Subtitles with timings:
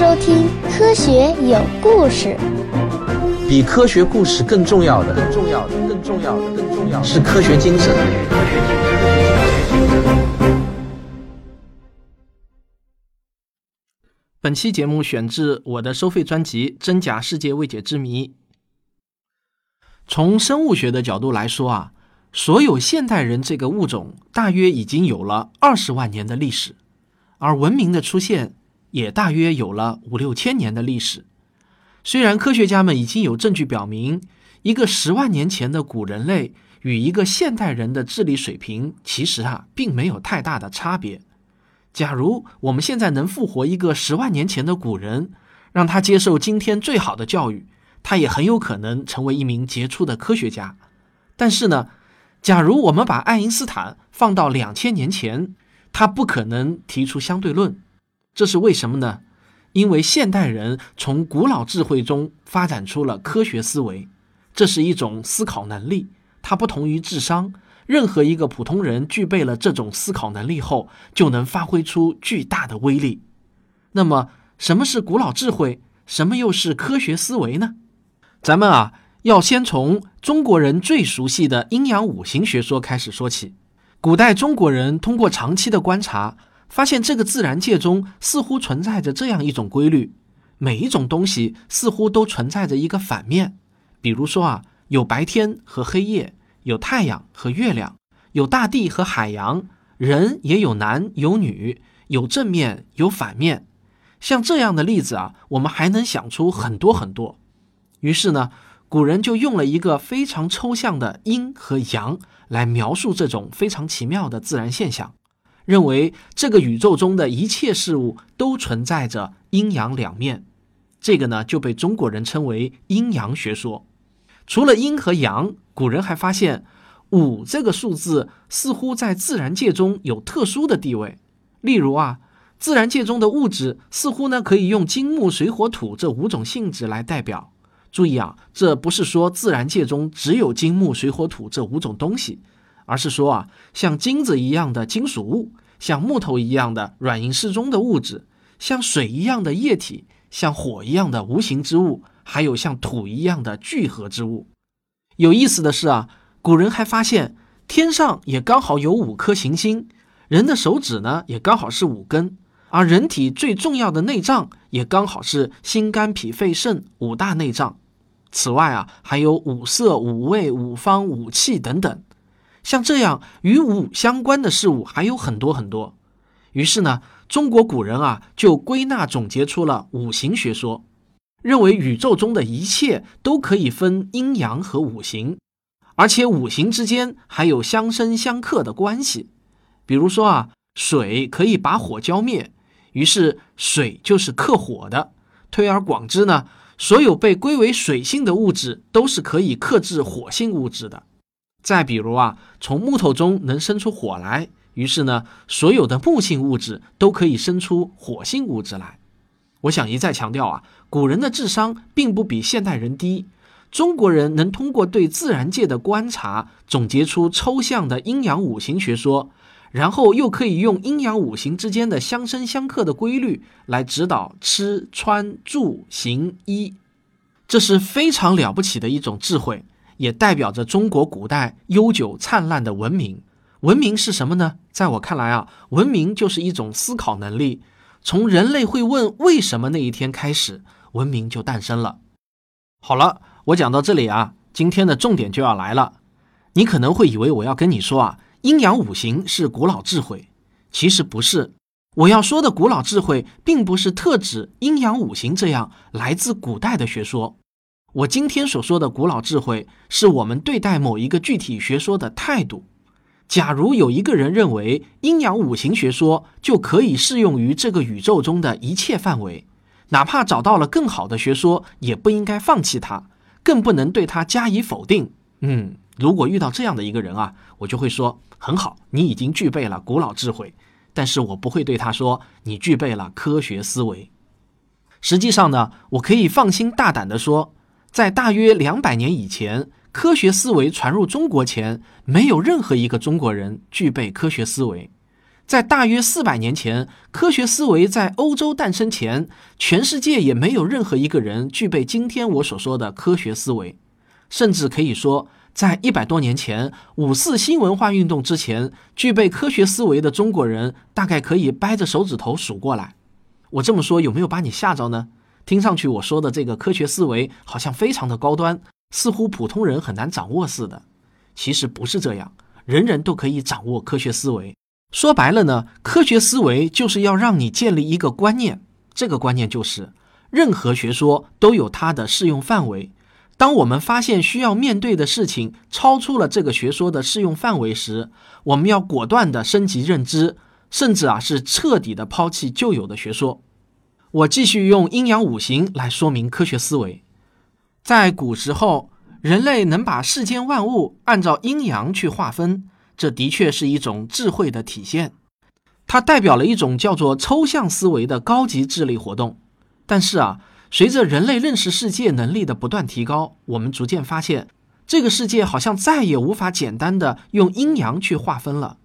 [0.00, 0.46] 收听
[0.78, 2.28] 《科学有故事》。
[3.46, 7.94] 比科学故事更重要的，更重要的，更重要的，更重要的是科学精神。
[14.40, 18.28] 本期节目选自我的收费专辑《真假世界未解之谜》。
[20.08, 21.92] 从生物学的角度来说啊，
[22.32, 26.74] 所有现代人这个物种大约已经有了二十万年的历史，
[27.36, 28.54] 而文明的出现
[28.90, 31.24] 也大约有了五六千年的历史。
[32.02, 34.22] 虽然科学家们已经有证据表明，
[34.62, 41.20] 一个十万年前的古人类与一个现代人的智力水平其实啊并没有太大的差别。
[41.92, 45.32] 假如我们现在能复活一个十万年前的古人，
[45.72, 47.66] 让他接受今天最好的教育，
[48.02, 50.76] 他也很有可能成为一名杰出的科学家。
[51.36, 51.88] 但是呢，
[52.40, 55.54] 假如我们把爱因斯坦放到两千年前，
[55.92, 57.80] 他不可能提出相对论。
[58.34, 59.20] 这是为什么呢？
[59.72, 64.08] 因为现代人从古老智慧中发展出了科学思维，
[64.52, 66.08] 这是一种思考能力，
[66.42, 67.52] 它不同于智商。
[67.86, 73.22] 任何一个普通人具备了这种思考能力后，就能发挥出巨大的威力。
[73.92, 75.80] 那么，什么是古老智慧？
[76.06, 77.74] 什么又是科学思维呢？
[78.42, 83.54] 咱们啊，要先从中国人最熟悉的阴阳五行学说开始说起。
[84.00, 86.36] 古代中国人通过长期的观察，
[86.70, 90.14] 发现这个自然界中似乎存在着这样一种规律：
[90.56, 93.58] 每一种东西似乎都存在着一个反面。
[94.00, 96.34] 比如说啊，有白天和黑夜。
[96.64, 97.96] 有太阳和月亮，
[98.32, 99.64] 有大地和海洋，
[99.96, 103.66] 人也有男有女，有正面有反面。
[104.20, 107.38] 像这样的例子啊，我们还能想出很多很多。
[108.00, 108.50] 于是呢，
[108.90, 115.14] 古人就用了一个非常抽象的阴和阳来描述这种非常奇妙的自然现象，
[115.70, 120.44] 认为这个宇宙中的一切事物都存在着阴阳两面。
[121.00, 123.86] 这个呢，就被中国人称为阴阳学说。
[124.46, 125.54] 除了阴和阳。
[125.72, 126.66] 古人还发现，
[127.10, 131.16] 五这个数字似乎在自然界中有特殊的地位。
[131.62, 132.18] 例如啊，
[132.58, 137.52] 自然界中的物质似乎呢可以用金木水火土这五种性质来代表。
[137.90, 142.40] 注意啊，这不是说自然界中只有金木水火土这五种东西，
[142.90, 148.26] 而是说啊，像金子一样的金属物，像木头一样的软硬适中的物质，
[148.58, 154.48] 像水一样的液体，像火一样的无形之物，还有像土一样的聚合之物。
[155.14, 156.08] 有意思的是啊，
[156.42, 157.36] 古人还发现
[157.68, 159.88] 天上也刚好有五颗行星，
[160.26, 162.36] 人的手指呢也刚好是五根，
[162.70, 167.78] 而人体最重要的内脏也刚好是心肝脾肺肾五大内脏。
[168.32, 172.02] 此外啊，还有五色、五味、五方、五气等等，
[172.62, 175.96] 像这样与五相关的事物还有很多很多。
[176.52, 180.84] 于是呢，中国古人啊就归纳总结出了五行学说。
[181.42, 185.38] 认为宇宙中的一切都可以分阴阳和五行，
[185.94, 189.30] 而且五行之间还有相生相克的关系。
[189.86, 192.52] 比如说啊，水可以把火浇灭，
[192.92, 195.12] 于是水就是克火的。
[195.50, 196.46] 推而广之呢，
[196.76, 201.04] 所有被归为水性的物质都是可以克制火性物质的。
[201.62, 208.98] 再比如啊，从木头中能生出火来，于是呢，所有的木性物质都可以生出火性物质来。
[209.62, 213.26] 我想一再强调啊，古人的智商并不比现代人低。
[213.70, 219.30] 中国人能通过对自然界的观察，总结出抽象的阴阳五行学说，
[219.70, 226.74] 然后又可以用阴阳五行之间的相生相克的规律来指导吃穿住行衣，
[227.46, 229.64] 这是非常了不起的一种智慧，
[230.00, 233.22] 也代表着中国古代悠久灿烂的文明。
[233.60, 234.56] 文明是什么呢？
[234.72, 237.60] 在我看来啊，文明就是一种思考能力。
[238.00, 241.98] 从人类会问为什么那一天开始，文明就诞生了。
[242.80, 245.92] 好了，我讲到这里啊，今天的重点就要来了。
[246.54, 250.30] 你可能会以为我要跟你说啊，阴阳五行是古老智慧，
[250.72, 251.52] 其实不是。
[251.96, 257.36] 我要说的古老智慧，并不是特指阴阳五行这样来自古代的学说。
[257.92, 262.64] 我今天所说的古老智慧，是我们对待某一个具体学说的态度。
[263.26, 269.44] 假如有一个人认为阴阳五行学说就可以适用于这个宇宙中的一切范围，
[269.88, 273.04] 哪怕找到了更好的学说，也不应该放弃它，
[273.42, 275.12] 更不能对它加以否定。
[275.40, 280.54] 嗯，如果遇到这样的一个人啊，我就会说很好，你已经具备了古老智慧，
[280.92, 284.10] 但是我不会对他说你具备了科学思维。
[285.00, 287.54] 实际上呢，我可以放心大胆地说，
[287.90, 289.70] 在大约两百年以前。
[289.92, 294.88] 科学思维传入中国前，没有任何一个中国人具备科学思维。
[295.48, 299.28] 在大约四百年前，科学思维在欧洲诞生前，
[299.58, 303.76] 全世界也没有任何一个人具备今天我所说的科学思维。
[304.28, 312.94] 甚至可以说，在一百多年前，五四新文化运动之前，具备科学思维的中国人，大概可以掰着手指头数过来。
[313.50, 315.08] 我这么说有没有把你吓着呢？
[315.46, 318.60] 听上去我说的这个科学思维好像非常的高端，
[318.94, 320.82] 似乎普通人很难掌握似的。
[321.34, 322.32] 其实不是这样，
[322.64, 324.54] 人人都可以掌握科学思维。
[324.92, 328.60] 说白了呢，科学思维就是要让你建立一个观念，
[328.92, 329.92] 这个观念就是
[330.30, 332.90] 任何学说都有它的适用范围。
[333.36, 338.10] 当我们发现需要面对的事情超出了这个学说的适用范围时，
[338.44, 340.36] 我们要果断的升级认知，
[340.70, 343.40] 甚至啊是彻底的抛弃旧有的学说。
[344.12, 347.04] 我继续用阴阳五行来说明科学思维。
[347.82, 348.90] 在古时候，
[349.20, 355.12] 人类能把世间万物按照阴阳去划分，这的确是一种智慧的体现。
[355.86, 359.38] 它代表了一种叫做抽象思维的高级智力活动。
[359.86, 360.40] 但是啊。
[360.72, 364.46] 随着人类认识世界能力的不断提高，我们逐渐发现，
[364.86, 368.78] 这个世界好像再也无法简单的用阴阳去划分了。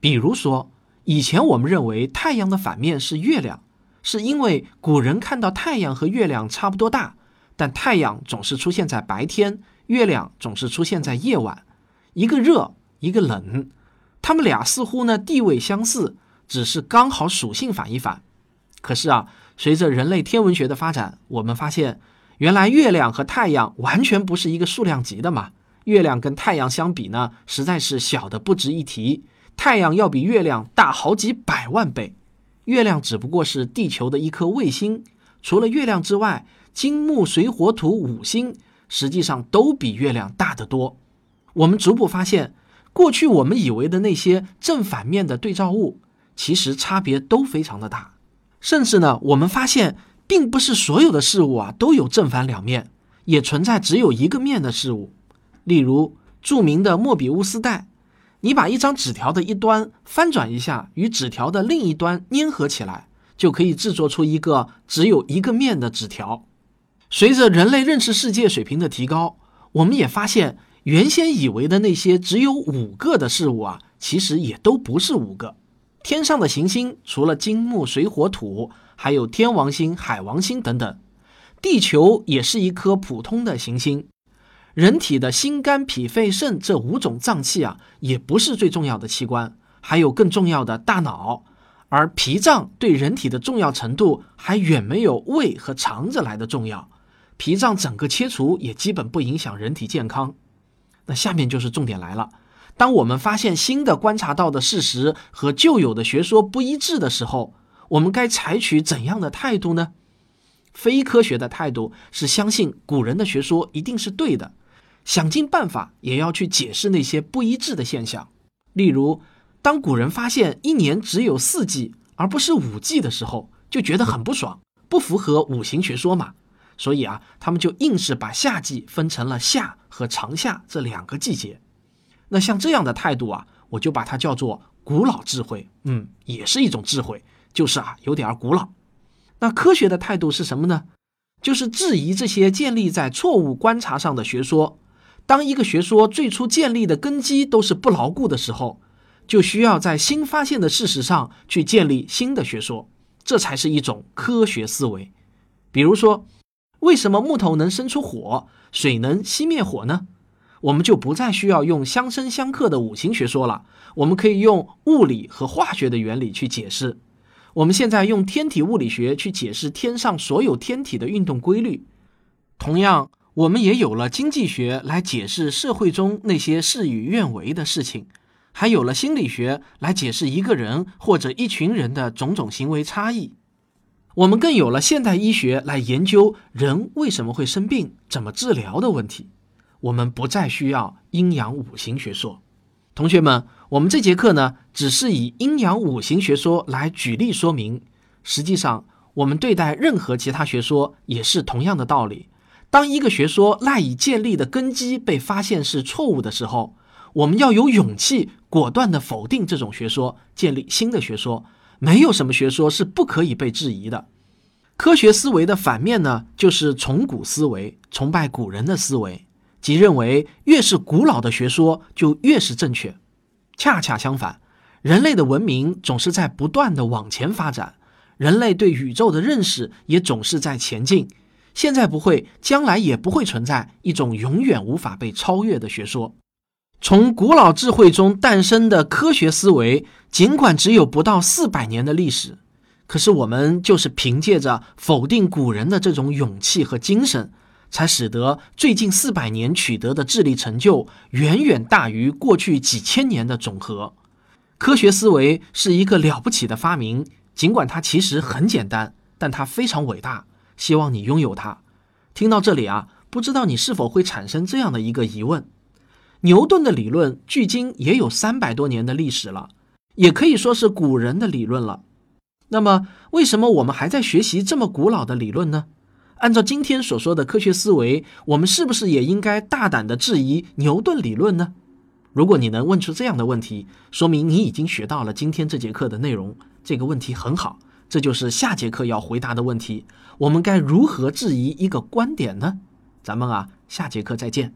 [0.00, 0.72] 比如说，
[1.04, 3.62] 以前我们认为太阳的反面是月亮，
[4.02, 7.14] 是因为古人看到太阳和月亮差不多大，
[7.56, 11.64] 但太阳总是出现在白天，月亮总是出现在夜晚，
[12.14, 13.70] 一个热，一个冷，
[14.20, 16.16] 他们俩似乎呢地位相似，
[16.48, 18.22] 只是刚好属性反一反。
[18.80, 19.28] 可是啊。
[19.62, 22.00] 随着人类天文学的发展，我们发现，
[22.38, 25.50] 原来月亮和太阳完全不是一个数量级的嘛。
[25.84, 29.22] 月亮跟太阳相比呢，实在是小的不值一提。
[29.58, 32.14] 太阳要比月亮大好几百万倍，
[32.70, 35.02] 月亮只不过是地球的一颗卫星。
[35.42, 38.54] 除了月亮之外，金木水火土五星
[38.88, 40.96] 实际上都比月亮大得多。
[41.54, 42.54] 我们逐步发现，
[42.92, 45.98] 过去我们以为的那些正反面的对照物，
[46.36, 48.14] 其实差别都非常的大。
[48.60, 49.96] 甚至呢，我们发现，
[50.28, 52.88] 并不是所有的事物啊都有正反两面，
[53.24, 55.12] 也存在只有一个面的事物。
[55.64, 57.88] 例如，著名的莫比乌斯带，
[58.42, 66.46] 你把一张纸条的一端翻转一下，与纸条的另一端粘合起来，就可以制作出一个只有一个面的纸条。
[67.10, 69.36] 随着人类认识世界水平的提高，
[69.72, 75.56] 我们也发现，原先以为的那些只有五个的事物啊，其实也都不是五个。
[76.02, 80.98] 天上的行星除了金木水火土，还有天王星、海王星等等。
[81.60, 84.06] 地球也是一颗普通的行星。
[84.74, 91.44] 人体的心肝脾肺肾这五种脏器啊，也不是最重要的器官，还有更重要的大脑。
[91.88, 96.88] 而脾脏对人体的重要程度，还远没有胃和肠子来的重要。
[97.36, 100.34] 脾脏整个切除也基本不影响人体健康。
[101.06, 102.28] 那下面就是重点来了。
[102.76, 107.54] 当我们发现新的观察到的事实和旧有的学说不一致的时候，
[107.88, 109.92] 我们该采取怎样的态度呢？
[110.72, 114.52] 非科学的态度是相信古人的学说一定是对的，
[115.04, 118.28] 想尽办法也要去解释那些不一致的现象。
[118.72, 119.20] 例如，
[119.62, 126.34] 当古人发现一年只有四季而不是五季的时候，就觉得很不爽，不符合五行学说嘛。
[126.78, 131.60] 所以啊，他们就硬是把夏季分成了夏和长夏这两个季节。
[132.28, 137.22] 那像这样的态度啊，我就把它叫做古老智慧，嗯，也是一种智慧，
[137.52, 138.68] 就是啊有点古老。
[139.40, 140.84] 那科学的态度是什么呢？
[141.42, 144.78] 就是质疑这些建立在错误观察上的学说。
[145.26, 148.80] 当一个学说最初建立的根基都是不牢固的时候，
[149.26, 152.88] 就需要在新发现的事实上去建立新的学说，
[153.22, 155.12] 这才是一种科学思维。
[155.70, 156.26] 比如说，
[156.80, 160.08] 为什么木头能生出火，水能熄灭火呢？
[160.62, 163.62] 我们就不再需要用相生相克的五行学说了，
[163.94, 166.98] 我们可以用物理和化学的原理去解释。
[167.54, 171.86] 我们现在用天体物理学去解释天上所有天体的运动规律，
[172.58, 178.06] 同样，我们也有了经济学来解释社会中那些事与愿违的事情，
[178.52, 183.34] 还有了心理学来解释一个人或者一群人的种种行为差异。
[184.16, 189.28] 我们更有了现代医学来研究人为什么会生病、怎么治疗的问题。
[189.82, 192.42] 我们不再需要阴阳五行学说，
[192.94, 197.80] 同学们，我们这节课呢，只是以阴阳五行学说来举例说明。
[198.24, 198.84] 实际上，
[199.14, 202.26] 我们对待任何其他学说也是同样的道理。
[202.70, 206.76] 当一个学说赖以建立的根基被发现是错误的时候，
[207.12, 211.44] 我们要有勇气果断地否定这种学说，建立新的学说。
[211.82, 214.06] 没有什么学说是不可以被质疑的。
[214.76, 219.26] 科学思维的反面呢，就是崇古思维，崇拜古人的思维。
[219.62, 222.96] 即认为越是古老的学说就越是正确，
[223.56, 224.42] 恰恰相反，
[224.82, 227.76] 人类的文明总是在不断的往前发展，
[228.18, 231.08] 人类对宇宙的认识也总是在前进。
[231.60, 236.14] 现在不会，将来也不会存在一种永远无法被超越的学说。
[236.80, 242.38] 从古老智慧中诞生的科学思维，尽管只有不到四百年的历史，
[242.86, 247.30] 可是我们就是凭借着否定古人的这种勇气和精神，
[247.70, 253.92] 才使得最近四百年取得的智力成就远远大于过去几千年的总和。
[254.56, 260.24] 科学思维是一个了不起的发明，尽管它其实很简单，但它非常伟大。
[260.60, 261.62] 希望你拥有它。
[262.12, 265.48] 听到这里啊，不知道你是否会产生这样的一个疑问：
[266.20, 269.48] 牛顿的理论距今也有三百多年的历史了，
[269.94, 271.80] 也可以说是古人的理论了。
[272.50, 275.64] 那么，为什么我们还在学习这么古老的理论呢？
[276.16, 281.54] 按照今天所说的科学思维，我们是不是也应该大胆的质疑牛顿理论呢？
[282.12, 286.36] 如果你能问出这样的问题，说明你已经学到了今天这节课的内容。
[286.62, 287.58] 这个问题很好。
[287.90, 289.84] 这就是下节课要回答的问题。
[290.18, 292.60] 我们该如何质疑一个观点呢？
[293.02, 294.54] 咱们啊，下节课再见。